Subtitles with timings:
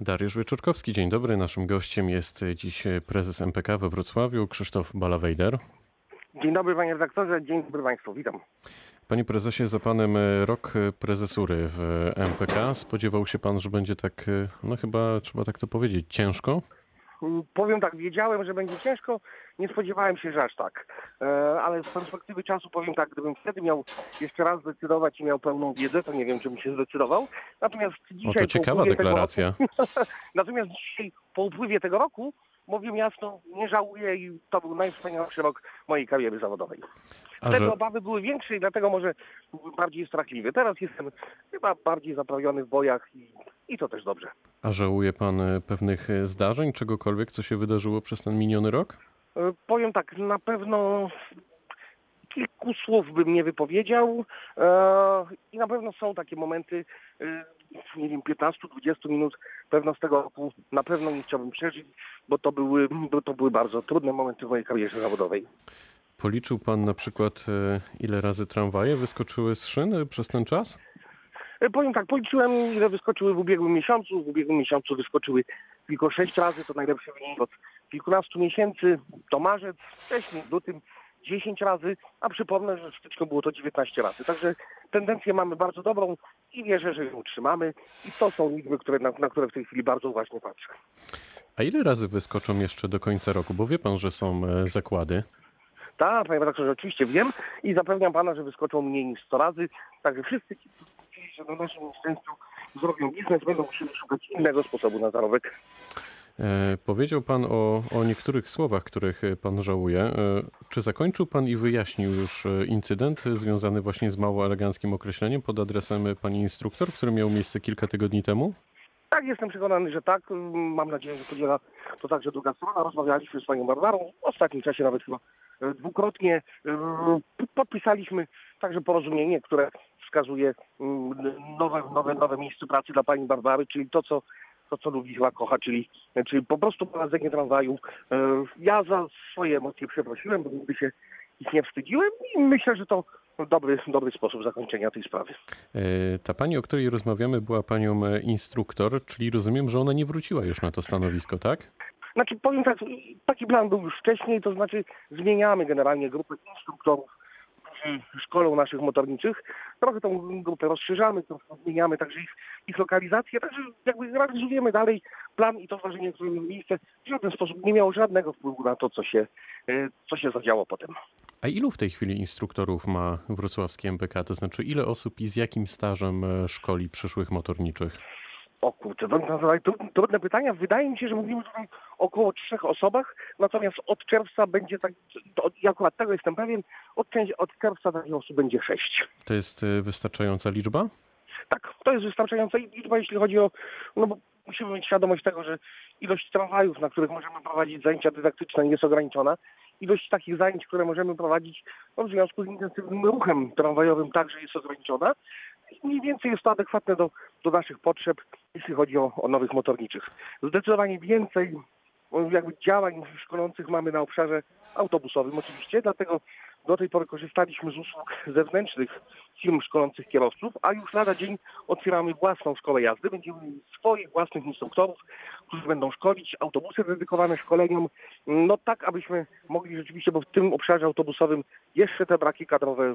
[0.00, 1.36] Dariusz Wieczorkowski, dzień dobry.
[1.36, 5.58] Naszym gościem jest dziś prezes MPK we Wrocławiu, Krzysztof Balawejder.
[6.42, 8.40] Dzień dobry panie redaktorze, dzień dobry państwu, witam.
[9.08, 12.74] Panie prezesie, za panem rok prezesury w MPK.
[12.74, 14.26] Spodziewał się pan, że będzie tak,
[14.62, 16.62] no chyba trzeba tak to powiedzieć, ciężko?
[17.54, 19.20] Powiem tak, wiedziałem, że będzie ciężko,
[19.58, 20.86] nie spodziewałem się, że aż tak.
[21.20, 23.84] E, ale z perspektywy czasu powiem tak, gdybym wtedy miał
[24.20, 27.28] jeszcze raz zdecydować i miał pełną wiedzę, to nie wiem, czy bym się zdecydował.
[27.60, 28.42] Natomiast dzisiaj...
[28.42, 29.46] O, to ciekawa deklaracja.
[29.46, 29.66] Roku,
[30.34, 32.32] natomiast dzisiaj, po upływie tego roku,
[32.66, 36.80] mówię jasno, nie żałuję i to był najwspanialszy rok mojej kariery zawodowej.
[37.36, 39.14] Wtedy że, obawy były większe i dlatego może
[39.52, 40.52] byłem bardziej strachliwy.
[40.52, 41.10] Teraz jestem
[41.50, 43.28] chyba bardziej zaprawiony w bojach i,
[43.68, 44.28] i to też dobrze.
[44.62, 48.96] a żałuje pan pewnych zdarzeń, czegokolwiek, co się wydarzyło przez ten miniony rok?
[49.36, 51.08] E, Powiem tak, na pewno
[52.34, 54.24] kilku słów bym nie wypowiedział
[54.56, 54.64] e,
[55.52, 56.84] i na pewno są takie momenty,
[57.20, 57.44] e,
[57.96, 59.38] nie wiem, 15-20 minut
[59.70, 61.86] pewno z tego roku na pewno nie chciałbym przeżyć,
[62.28, 65.46] bo to były, bo to były bardzo trudne momenty w mojej karierze zawodowej.
[66.18, 70.78] Policzył pan na przykład, e, ile razy tramwaje wyskoczyły z szyn e, przez ten czas?
[71.60, 74.24] E, Powiem tak, policzyłem ile wyskoczyły w ubiegłym miesiącu.
[74.24, 75.44] W ubiegłym miesiącu wyskoczyły
[75.86, 77.50] tylko sześć razy, to najlepszy wynik od
[77.90, 78.98] kilkunastu miesięcy.
[79.30, 80.80] To marzec, wcześniej w lutym
[81.22, 84.24] 10 razy, a przypomnę, że w styczniu było to 19 razy.
[84.24, 84.54] Także
[84.90, 86.16] tendencję mamy bardzo dobrą
[86.52, 87.74] i wierzę, że ją utrzymamy.
[88.08, 90.68] I to są liczby, które, na, na które w tej chwili bardzo uważnie patrzę.
[91.56, 93.54] A ile razy wyskoczą jeszcze do końca roku?
[93.54, 95.22] Bo wie pan, że są e, zakłady.
[95.96, 97.30] Tak, panie redaktorze, oczywiście wiem
[97.62, 99.68] i zapewniam pana, że wyskoczą mniej niż 100 razy.
[100.02, 100.56] Także wszyscy,
[101.34, 102.32] się na naszym nieszczęściu
[102.74, 105.54] zrobią biznes, będą musieli szukać innego sposobu na zarobek.
[106.40, 110.00] E, powiedział pan o, o niektórych słowach, których pan żałuje.
[110.00, 110.12] E,
[110.68, 115.58] czy zakończył pan i wyjaśnił już e, incydent związany właśnie z mało eleganckim określeniem pod
[115.58, 118.54] adresem pani instruktor, który miał miejsce kilka tygodni temu?
[119.14, 120.22] Tak, jestem przekonany, że tak.
[120.54, 121.60] Mam nadzieję, że podziela
[122.00, 122.82] to także druga strona.
[122.82, 125.18] Rozmawialiśmy z panią Barbarą, w ostatnim czasie nawet chyba
[125.62, 126.42] e, dwukrotnie.
[126.66, 127.20] E,
[127.54, 128.26] Podpisaliśmy
[128.60, 129.70] także porozumienie, które
[130.14, 131.14] wskazuje mm,
[131.58, 134.22] nowe, nowe, nowe miejsce pracy dla pani Barbary, czyli to, co
[134.70, 135.88] to, co lubi, chyba kocha, czyli,
[136.26, 137.78] czyli po prostu prowadzenie tramwaju.
[138.12, 140.90] E, Ja za swoje emocje przeprosiłem, bo nigdy się
[141.40, 143.04] ich nie wstydziłem i myślę, że to
[143.50, 145.34] dobry, dobry sposób zakończenia tej sprawy.
[145.74, 145.80] E,
[146.18, 150.44] Ta pani, o której rozmawiamy, była panią e, instruktor, czyli rozumiem, że ona nie wróciła
[150.44, 151.70] już na to stanowisko, tak?
[152.14, 152.78] Znaczy powiem tak,
[153.26, 157.10] taki plan był już wcześniej, to znaczy zmieniamy generalnie grupę instruktorów,
[158.20, 159.42] szkolą naszych motorniczych.
[159.80, 162.36] Trochę tą grupę rozszerzamy, trochę zmieniamy także ich,
[162.66, 165.02] ich lokalizację, także jakby realizujemy dalej
[165.36, 168.76] plan i to zdarzenie, które miało miejsce, w żaden sposób nie miało żadnego wpływu na
[168.76, 169.26] to, co się,
[169.68, 170.88] e, co się zadziało potem.
[171.42, 174.24] A ilu w tej chwili instruktorów ma wrocławski MPK?
[174.24, 177.98] To znaczy, ile osób i z jakim stażem e, szkoli przyszłych motorniczych?
[178.64, 180.54] O kurczę, to to- to trudne pytania.
[180.54, 184.92] Wydaje mi się, że mówimy tutaj o około trzech osobach, natomiast od czerwca będzie tak,
[185.34, 186.62] to, ja akurat tego jestem pewien,
[186.96, 187.06] od,
[187.38, 189.08] od czerwca takich osób będzie sześć.
[189.24, 190.88] To jest e, wystarczająca liczba?
[191.48, 193.50] Tak, to jest wystarczająca liczba, jeśli chodzi o,
[193.96, 194.16] no bo
[194.46, 195.58] musimy mieć świadomość tego, że
[196.00, 199.36] ilość tramwajów, na których możemy prowadzić zajęcia dydaktyczne jest ograniczona.
[199.80, 201.64] Ilość takich zajęć, które możemy prowadzić
[201.96, 205.12] no, w związku z intensywnym ruchem tramwajowym także jest ograniczona.
[205.82, 207.10] Mniej więcej jest to adekwatne do,
[207.44, 208.16] do naszych potrzeb,
[208.54, 210.10] jeśli chodzi o, o nowych motorniczych.
[210.42, 211.54] Zdecydowanie więcej
[212.30, 214.42] jakby działań szkolących mamy na obszarze
[214.74, 216.20] autobusowym oczywiście, dlatego
[216.66, 219.00] do tej pory korzystaliśmy z usług zewnętrznych
[219.42, 223.10] firm szkolących kierowców, a już lada dzień otwieramy własną szkołę jazdy.
[223.10, 224.96] Będziemy mieli swoich własnych instruktorów,
[225.48, 227.88] którzy będą szkolić, autobusy dedykowane szkoleniom,
[228.26, 231.44] no tak, abyśmy mogli rzeczywiście, bo w tym obszarze autobusowym
[231.74, 232.94] jeszcze te braki kadrowe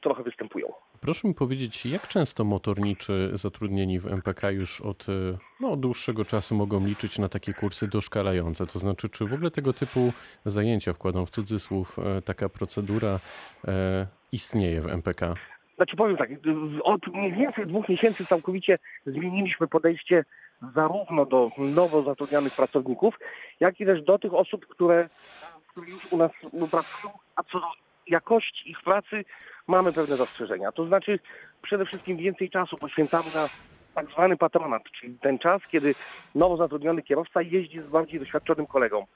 [0.00, 0.66] trochę występują.
[1.00, 5.12] Proszę mi powiedzieć, jak często motorniczy zatrudnieni w MPK już od e,
[5.60, 8.66] no, dłuższego czasu mogą liczyć na takie kursy doszkalające?
[8.66, 10.12] To znaczy, czy w ogóle tego typu
[10.44, 13.20] zajęcia, wkładam w cudzysłów, e, taka procedura
[13.68, 15.34] e, istnieje w MPK?
[15.76, 16.30] Znaczy powiem tak,
[16.82, 20.24] od mniej więcej dwóch miesięcy całkowicie zmieniliśmy podejście
[20.74, 23.18] zarówno do nowo zatrudnianych pracowników,
[23.60, 25.08] jak i też do tych osób, które,
[25.68, 26.32] które już u nas
[26.70, 27.66] pracują, a co do
[28.06, 29.24] jakości ich pracy
[29.66, 30.72] mamy pewne zastrzeżenia.
[30.72, 31.18] To znaczy
[31.62, 33.48] przede wszystkim więcej czasu poświęcamy na
[33.94, 35.94] tak zwany patronat, czyli ten czas, kiedy
[36.34, 39.06] nowo zatrudniony kierowca jeździ z bardziej doświadczonym kolegą.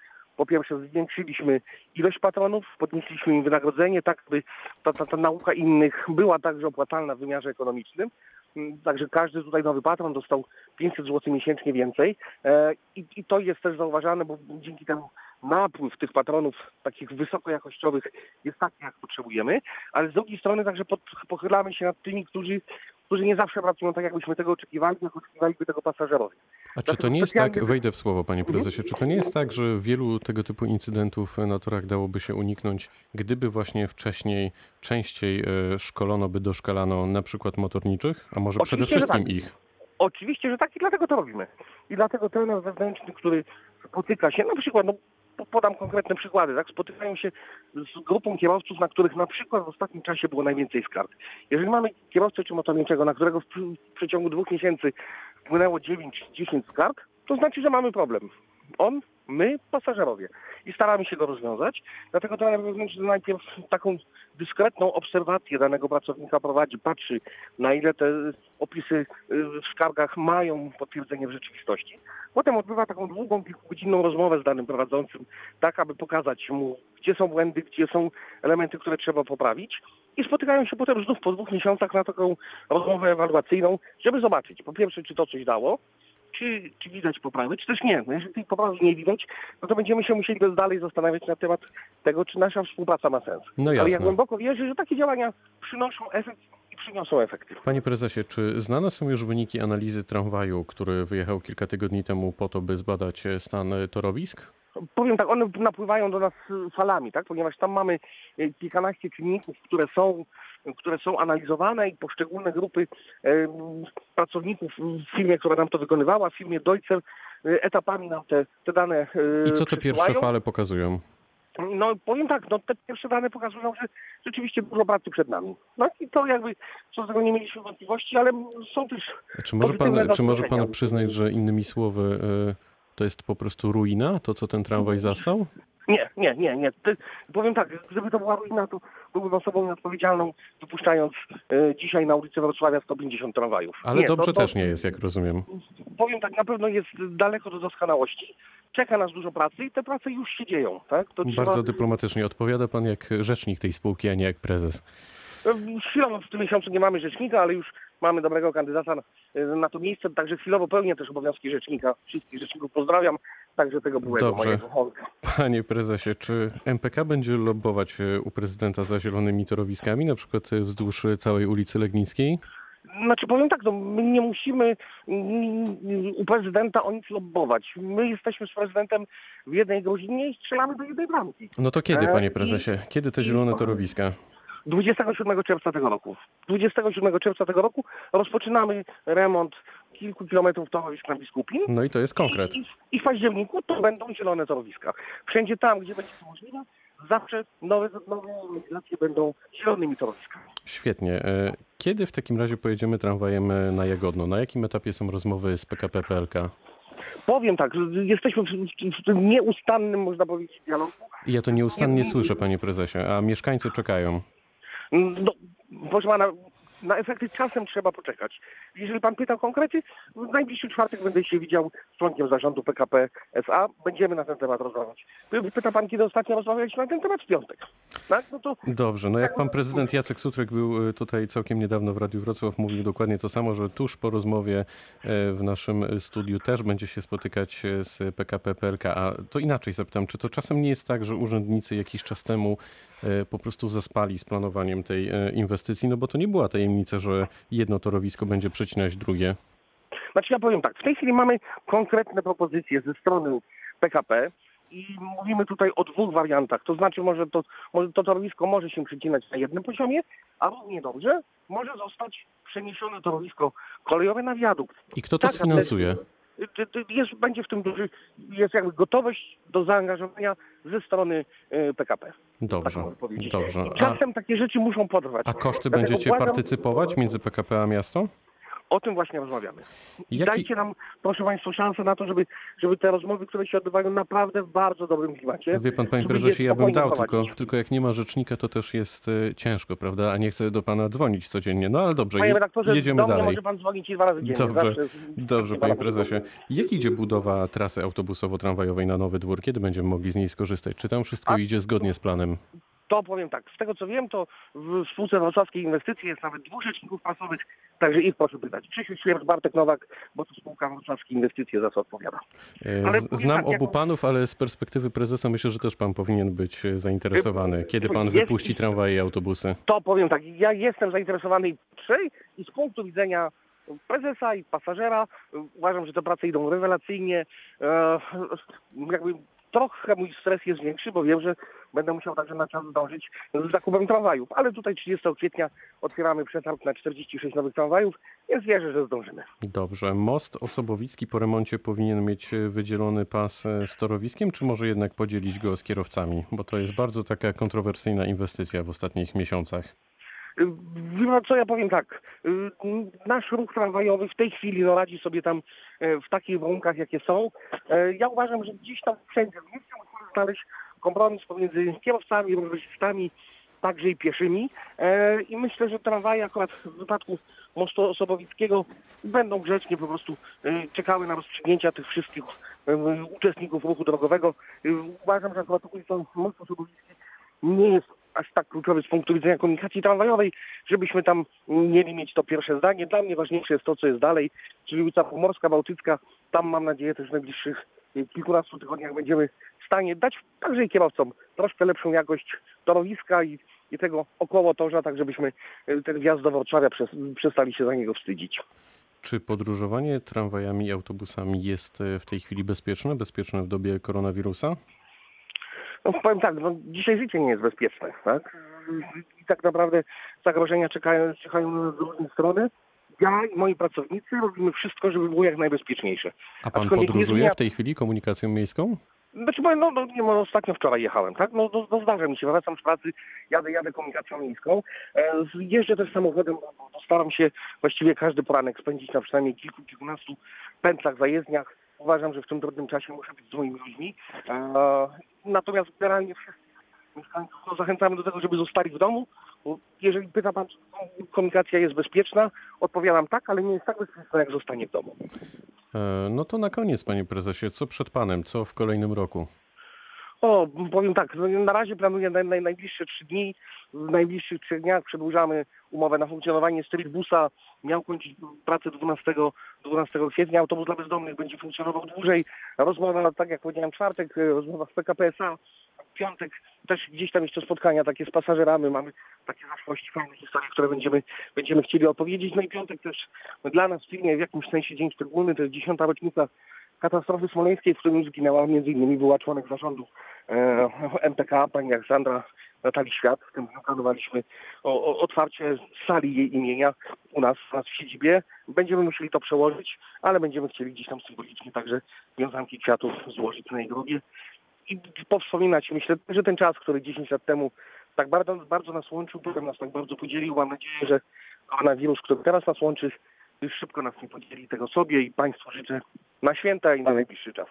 [0.40, 1.60] Po pierwsze zwiększyliśmy
[1.94, 4.42] ilość patronów, podnieśliśmy im wynagrodzenie, tak by
[4.82, 8.10] ta, ta, ta nauka innych była także opłacalna w wymiarze ekonomicznym.
[8.56, 10.44] Mm, Także każdy tutaj nowy patron dostał
[10.76, 15.10] 500 zł miesięcznie więcej E, i, i to jest też zauważane, bo dzięki temu
[15.42, 18.04] napływ tych patronów takich wysokojakościowych
[18.44, 19.60] jest taki, jak potrzebujemy,
[19.92, 22.60] ale z drugiej strony także pod, pochylamy się nad tymi, którzy,
[23.10, 26.36] którzy nie zawsze pracują tak, jakbyśmy tego oczekiwali, jak oczekiwaliby tego pasażerowie.
[26.76, 29.34] A czy to nie jest tak, wejdę w słowo panie prezesie, czy to nie jest
[29.34, 35.40] tak, że wielu tego typu incydentów na torach dałoby się uniknąć, gdyby właśnie wcześniej częściej
[35.40, 39.32] e, szkolono by doszkalano na przykład motorniczych, a może przede Oczywiście, że wszystkim tak.
[39.32, 39.56] ich?
[39.98, 41.46] Oczywiście, że tak i dlatego to robimy.
[41.90, 43.44] I dlatego trener zewnętrzny, który
[43.88, 44.94] spotyka się, na przykład, no,
[45.46, 47.32] podam konkretne przykłady, tak, spotykają się
[47.74, 51.10] z grupą kierowców, na których na przykład w ostatnim czasie było najwięcej skarg.
[51.50, 53.44] Jeżeli mamy kierowcę czy motorniczego, na którego w,
[53.90, 54.92] w przeciągu dwóch miesięcy
[55.44, 58.30] wpłynęło 9 czy 10 skarg, to znaczy, że mamy problem.
[58.78, 60.28] On, my, pasażerowie.
[60.66, 61.82] I staramy się go rozwiązać.
[62.10, 63.40] Dlatego wewnętrzny najpierw
[63.70, 63.96] taką
[64.34, 67.20] dyskretną obserwację danego pracownika prowadzi, patrzy
[67.58, 68.06] na ile te
[68.58, 69.06] opisy y,
[69.60, 71.98] w skargach mają potwierdzenie w rzeczywistości.
[72.34, 75.24] Potem odbywa taką długą, kilkugodzinną rozmowę z danym prowadzącym,
[75.60, 78.10] tak aby pokazać mu, gdzie są błędy, gdzie są
[78.42, 79.82] elementy, które trzeba poprawić.
[80.16, 82.36] I spotykają się potem znów po dwóch miesiącach na taką
[82.70, 85.78] rozmowę ewaluacyjną, żeby zobaczyć, po pierwsze, czy to coś dało,
[86.38, 88.02] czy, czy widać poprawy, czy też nie.
[88.06, 89.26] No jeżeli tej poprawy nie widać,
[89.62, 91.60] no to będziemy się musieli dalej zastanawiać na temat
[92.02, 93.42] tego, czy nasza współpraca ma sens.
[93.58, 96.40] No Ale ja głęboko wierzę, że takie działania przynoszą efekt
[96.90, 97.54] przyniosą efekty.
[97.64, 102.48] Panie prezesie, czy znane są już wyniki analizy tramwaju, który wyjechał kilka tygodni temu po
[102.48, 104.52] to, by zbadać stan torowisk?
[104.94, 107.26] Powiem tak, one napływają do nas y, falami, tak?
[107.26, 107.98] Ponieważ tam mamy
[108.38, 110.24] y, kilkanaście czynników, które są,
[110.76, 112.80] które są analizowane i poszczególne grupy
[113.24, 113.48] y,
[114.14, 117.00] pracowników w firmie, która nam to wykonywała, w firmie Deutscher,
[117.46, 119.06] y, etapami nam te, te dane
[119.46, 121.00] I co te pierwsze fale pokazują?
[121.74, 123.86] No powiem tak, no te pierwsze dane pokazują, że
[124.26, 125.56] rzeczywiście dużo pracy przed nami.
[125.78, 126.56] No i to jakby,
[126.94, 128.30] co z tego nie mieliśmy wątpliwości, ale
[128.74, 129.12] są też
[129.44, 132.20] Czy może pan, czy może pan przyznać, że innymi słowy
[132.50, 135.46] e, to jest po prostu ruina, to co ten tramwaj zastał?
[135.88, 136.72] Nie, nie, nie, nie.
[137.32, 138.80] Powiem tak, gdyby to była ruina, to
[139.12, 141.12] byłbym osobą nieodpowiedzialną, wypuszczając
[141.52, 143.76] e, dzisiaj na ulicę Wrocławia 150 tramwajów.
[143.84, 145.42] Ale nie, dobrze to, to, też nie jest, jak rozumiem.
[145.98, 148.34] Powiem tak, na pewno jest daleko do doskonałości.
[148.72, 150.80] Czeka nas dużo pracy i te prace już się dzieją.
[150.88, 151.06] Tak?
[151.14, 154.82] Trzeba- Bardzo dyplomatycznie odpowiada pan jak rzecznik tej spółki, a nie jak prezes.
[155.46, 159.02] E, Chwilowo w tym miesiącu nie mamy rzecznika, ale już mamy dobrego kandydata na,
[159.34, 161.94] e, na to miejsce, także chwilowo pełnię też obowiązki rzecznika.
[162.04, 163.16] Wszystkich rzeczników pozdrawiam,
[163.56, 164.44] także tego byłego Dobrze.
[164.44, 164.92] mojego.
[165.36, 170.60] Panie prezesie, czy MPK będzie lobbować e, u prezydenta za zielonymi torowiskami, na przykład e,
[170.60, 172.38] wzdłuż e, całej ulicy Legnickiej?
[173.04, 174.76] Znaczy powiem tak, no, my nie musimy
[176.16, 177.74] u prezydenta o nic lobbować.
[177.76, 179.04] My jesteśmy z prezydentem
[179.46, 181.50] w jednej godzinie i strzelamy do jednej bramki.
[181.58, 182.70] No to kiedy, panie prezesie?
[182.88, 184.12] Kiedy te zielone torowiska?
[184.66, 186.16] 27 czerwca tego roku.
[186.48, 189.56] 27 czerwca tego roku rozpoczynamy remont
[189.92, 191.60] kilku kilometrów torowisk na Biskupin.
[191.68, 192.54] No i to jest konkret.
[192.56, 194.92] I, I w październiku to będą zielone torowiska.
[195.26, 196.62] Wszędzie tam, gdzie będzie to możliwe,
[197.08, 200.44] zawsze nowe, nowe legislacje będą zielonymi torowiskami.
[200.64, 201.12] Świetnie.
[201.12, 204.26] E, Kiedy w takim razie pojedziemy tramwajem e, na Jagodno?
[204.26, 206.34] Na jakim etapie są rozmowy z PKP PLK?
[207.26, 210.92] Powiem tak, że jesteśmy w, w, nieustannym, można powiedzieć, dialogu.
[211.26, 214.20] Ja to nieustannie słyszę, panie prezesie, a mieszkańcy czekają.
[214.92, 215.32] No,
[215.90, 216.32] proszę pana,
[216.82, 218.40] na efekty czasem trzeba poczekać.
[218.76, 219.82] Jeżeli pan pyta o konkrety,
[220.16, 223.68] w najbliższy czwartek będę się widział z członkiem zarządu PKP SA.
[223.84, 225.06] Będziemy na ten temat rozmawiać.
[225.54, 227.58] Pyta pan, kiedy ostatnio rozmawialiśmy na ten temat w piątek.
[228.08, 228.24] Tak?
[228.32, 231.96] No to Dobrze, no jak pan prezydent Jacek Sutrek był e, tutaj całkiem niedawno w
[231.96, 234.64] Radiu Wrocław, mówił dokładnie to samo, że tuż po rozmowie e,
[235.32, 238.86] w naszym studiu też będzie się spotykać e, z PKP PLK.
[238.86, 242.56] A to inaczej zapytam, czy to czasem nie jest tak, że urzędnicy jakiś czas temu
[243.30, 245.88] po prostu zaspali z planowaniem tej inwestycji?
[245.88, 249.34] No bo to nie była tajemnica, że jedno torowisko będzie przecinać drugie.
[250.12, 253.38] Znaczy ja powiem tak, w tej chwili mamy konkretne propozycje ze strony
[253.80, 254.30] PKP
[254.70, 254.86] i
[255.18, 256.64] mówimy tutaj o dwóch wariantach.
[256.64, 257.42] To znaczy może to,
[257.74, 260.00] może to torowisko może się przecinać na jednym poziomie,
[260.38, 263.52] a równie dobrze może zostać przeniesione torowisko
[263.84, 264.76] kolejowe na wiadukt.
[264.96, 265.96] I kto to Tak, sfinansuje?
[266.38, 266.42] Y,
[266.78, 267.88] y, Jest, będzie w tym duży,
[268.18, 272.12] jest jakby gotowość do zaangażowania ze strony y, PKP.
[272.40, 273.60] Dobrze, tak dobrze.
[273.66, 275.26] I A, czasem takie rzeczy muszą potrwać.
[275.28, 278.08] a koszty Dlatego będziecie uważam- partycypować między PKP a miasto?
[278.70, 279.62] O tym właśnie rozmawiamy.
[280.10, 282.26] Jaki- Dajcie nam, proszę Państwa, szansę na to, żeby,
[282.62, 285.58] żeby te rozmowy, które się odbywają naprawdę w bardzo dobrym klimacie.
[285.62, 288.74] Wie pan, panie prezesie, ja bym dał, tylko, tylko jak nie ma rzecznika, to też
[288.74, 290.12] jest e, ciężko, prawda?
[290.12, 291.68] A nie chcę do pana dzwonić codziennie.
[291.68, 293.24] No ale dobrze, Panie redaktorze, jedziemy do dalej.
[293.24, 294.38] może Pan dzwonić i dwa razy dziennie.
[294.38, 296.14] Dobrze, Zawsze dobrze, panie prezesie.
[296.50, 299.40] Jak idzie budowa trasy autobusowo-tramwajowej na Nowy Dwór?
[299.40, 300.76] Kiedy będziemy mogli z niej skorzystać?
[300.76, 302.36] Czy tam wszystko A- idzie zgodnie z planem?
[302.90, 306.62] To powiem tak, z tego co wiem, to w spółce wrocławskiej inwestycji jest nawet dwóch
[306.62, 307.40] rzeczników prasowych,
[307.78, 308.68] także ich proszę pytać.
[308.68, 312.20] Krzysiu Świercz, Bartek Nowak, bo to spółka wrocławskiej inwestycje za co odpowiada.
[312.66, 315.94] E, Ale Znam tak, obu jako- panów, ale z perspektywy prezesa myślę, że też pan
[315.94, 317.64] powinien być e, zainteresowany.
[317.64, 319.54] Kiedy pan Jest- wypuści tramwaje i autobusy?
[319.66, 321.56] To powiem tak, ja jestem zainteresowany i
[322.38, 323.28] i z punktu widzenia
[323.88, 325.06] prezesa i pasażera.
[325.54, 327.26] Uważam, że te prace idą rewelacyjnie.
[327.60, 328.00] E,
[328.92, 329.14] jakby
[329.52, 331.36] trochę mój stres jest większy, bo wiem, że
[331.74, 334.32] będę musiał także na czas zdążyć z zakupem tramwajów.
[334.32, 335.50] Ale tutaj 30 kwietnia
[335.82, 337.94] otwieramy przetarg na 46 nowych tramwajów,
[338.28, 339.22] więc wierzę, że zdążymy.
[339.42, 339.94] Dobrze.
[339.94, 344.94] Most Osobowicki po remoncie powinien mieć e, wydzielony pas e, z torowiskiem, czy może jednak
[344.94, 346.24] podzielić go z kierowcami?
[346.32, 349.64] Bo to jest bardzo taka kontrowersyjna inwestycja w ostatnich miesiącach.
[350.96, 352.02] Wie pan co, ja powiem tak.
[352.26, 352.30] y,
[353.06, 355.42] Nasz ruch tramwajowy w tej chwili no, radzi sobie tam
[355.80, 357.30] e, w takich warunkach, jakie są.
[357.98, 360.46] Ja uważam, że gdzieś tam wszędzie w mieście musimy znaleźć
[360.80, 363.10] kompromis pomiędzy kierowcami, rowerzystami,
[363.60, 364.50] także i pieszymi.
[364.78, 367.18] E, I myślę, że tramwaje akurat w wypadku
[367.56, 368.64] mostu Osobowickiego
[369.04, 372.24] będą grzecznie po prostu e, czekały na rozstrzygnięcia tych wszystkich
[372.66, 374.34] e, uczestników ruchu drogowego.
[375.04, 376.94] Uważam, że akurat ulica Most Osobowicki
[377.42, 380.32] nie jest aż tak kluczowy z punktu widzenia komunikacji tramwajowej,
[380.66, 382.86] żebyśmy tam mieli mieć to pierwsze zdanie.
[382.86, 384.30] Dla mnie ważniejsze jest to, co jest dalej,
[384.64, 385.98] czyli ulica Pomorska, Bałtycka.
[386.30, 387.66] Tam mam nadzieję też w najbliższych
[388.14, 389.28] kilkunastu tygodniach będziemy
[389.70, 393.38] stanie dać także i kierowcom troszkę lepszą jakość torowiska i,
[393.70, 395.32] i tego około torza, tak żebyśmy
[395.68, 398.40] y, ten wjazd do Wrocławia przez, przestali się za niego wstydzić.
[399.02, 402.96] Czy podróżowanie tramwajami i autobusami jest e, w tej chwili bezpieczne?
[402.96, 404.56] Bezpieczne w dobie koronawirusa?
[405.84, 408.36] No powiem tak, no, dzisiaj życie nie jest bezpieczne, tak?
[409.20, 409.84] I tak naprawdę
[410.24, 412.50] zagrożenia czekają, czekają z różnych strony.
[413.00, 416.12] Ja i moi pracownicy robimy wszystko, żeby było jak najbezpieczniejsze.
[416.42, 418.76] A pan Aczkolwiek podróżuje zmienia- w tej chwili komunikacją miejską?
[419.14, 421.32] Znaczy no, no nie no, ostatnio wczoraj jechałem, tak?
[421.32, 422.92] No, no, no zdarza mi się, wracam z pracy,
[423.30, 424.62] jadę, jadę komunikacją miejską.
[424.94, 430.16] E, jeżdżę też samochodem, bo staram się właściwie każdy poranek spędzić na przynajmniej kilku, kilkunastu
[430.60, 431.56] pętlach, zajezdniach.
[431.78, 433.94] Uważam, że w tym trudnym czasie muszę być z moimi ludźmi.
[434.28, 434.88] E,
[435.24, 436.50] natomiast generalnie wszystkich
[436.96, 439.06] mieszkańców no, zachęcamy do tego, żeby zostali w domu.
[439.82, 440.56] Jeżeli pyta pan, czy
[441.10, 444.96] komunikacja jest bezpieczna, odpowiadam tak, ale nie jest tak bezpieczna, jak zostanie w domu.
[445.74, 448.24] E, No to na koniec, panie prezesie, co przed panem?
[448.24, 449.26] Co w kolejnym roku?
[450.20, 453.34] O, powiem tak, no, na razie planuję na, na najbliższe trzy dni.
[453.74, 457.30] W najbliższych trzech dniach przedłużamy umowę na funkcjonowanie Streetbusa.
[457.64, 459.14] Miał kończyć pracę 12,
[459.64, 460.40] 12 kwietnia.
[460.40, 462.24] Autobus dla bezdomnych będzie funkcjonował dłużej.
[462.58, 465.38] Rozmowa, tak jak powiedziałem, czwartek, e, rozmowa z PKP SA.
[466.00, 466.32] Piątek
[466.68, 468.70] też gdzieś tam jeszcze spotkania takie z pasażerami.
[468.70, 468.92] Mamy
[469.26, 471.02] takie zaszłości, fajne historie, które będziemy,
[471.34, 472.34] będziemy chcieli opowiedzieć.
[472.34, 473.08] No i piątek też
[473.44, 475.34] dla nas w firmie w jakimś sensie dzień szczególny.
[475.34, 476.28] To jest dziesiąta rocznica
[476.78, 479.86] katastrofy smoleńskiej, w którym zginęła innymi była członek zarządu
[480.28, 480.68] e,
[481.02, 482.24] MTK, pani Aleksandra
[482.64, 483.20] Natalii Świat.
[483.20, 484.22] W tym planowaliśmy
[484.62, 486.74] o, o, otwarcie sali jej imienia
[487.12, 488.22] u nas, u nas w siedzibie.
[488.48, 491.80] Będziemy musieli to przełożyć, ale będziemy chcieli gdzieś tam symbolicznie także
[492.18, 494.00] wiązanki kwiatów złożyć na jej grobie
[494.68, 495.70] i powspominać.
[495.70, 497.50] Myślę, że ten czas, który 10 lat temu
[497.96, 500.34] tak bardzo, bardzo nas łączył, potem nas tak bardzo podzielił.
[500.34, 501.00] Mam nadzieję, że
[501.46, 502.90] koronawirus, który teraz nas łączy,
[503.42, 505.80] już szybko nas nie podzieli tego sobie i Państwu życzę
[506.22, 507.46] na święta i na najbliższy czas.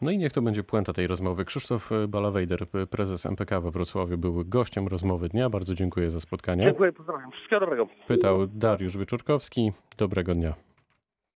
[0.00, 1.44] No i niech to będzie puenta tej rozmowy.
[1.44, 2.58] Krzysztof Balawejder,
[2.90, 5.50] prezes MPK we Wrocławiu, był gościem rozmowy dnia.
[5.50, 6.64] Bardzo dziękuję za spotkanie.
[6.64, 7.30] Dziękuję, pozdrawiam.
[7.30, 7.88] Wszystkiego dobrego.
[8.06, 9.72] Pytał Dariusz Wyczorkowski.
[9.98, 10.69] Dobrego dnia.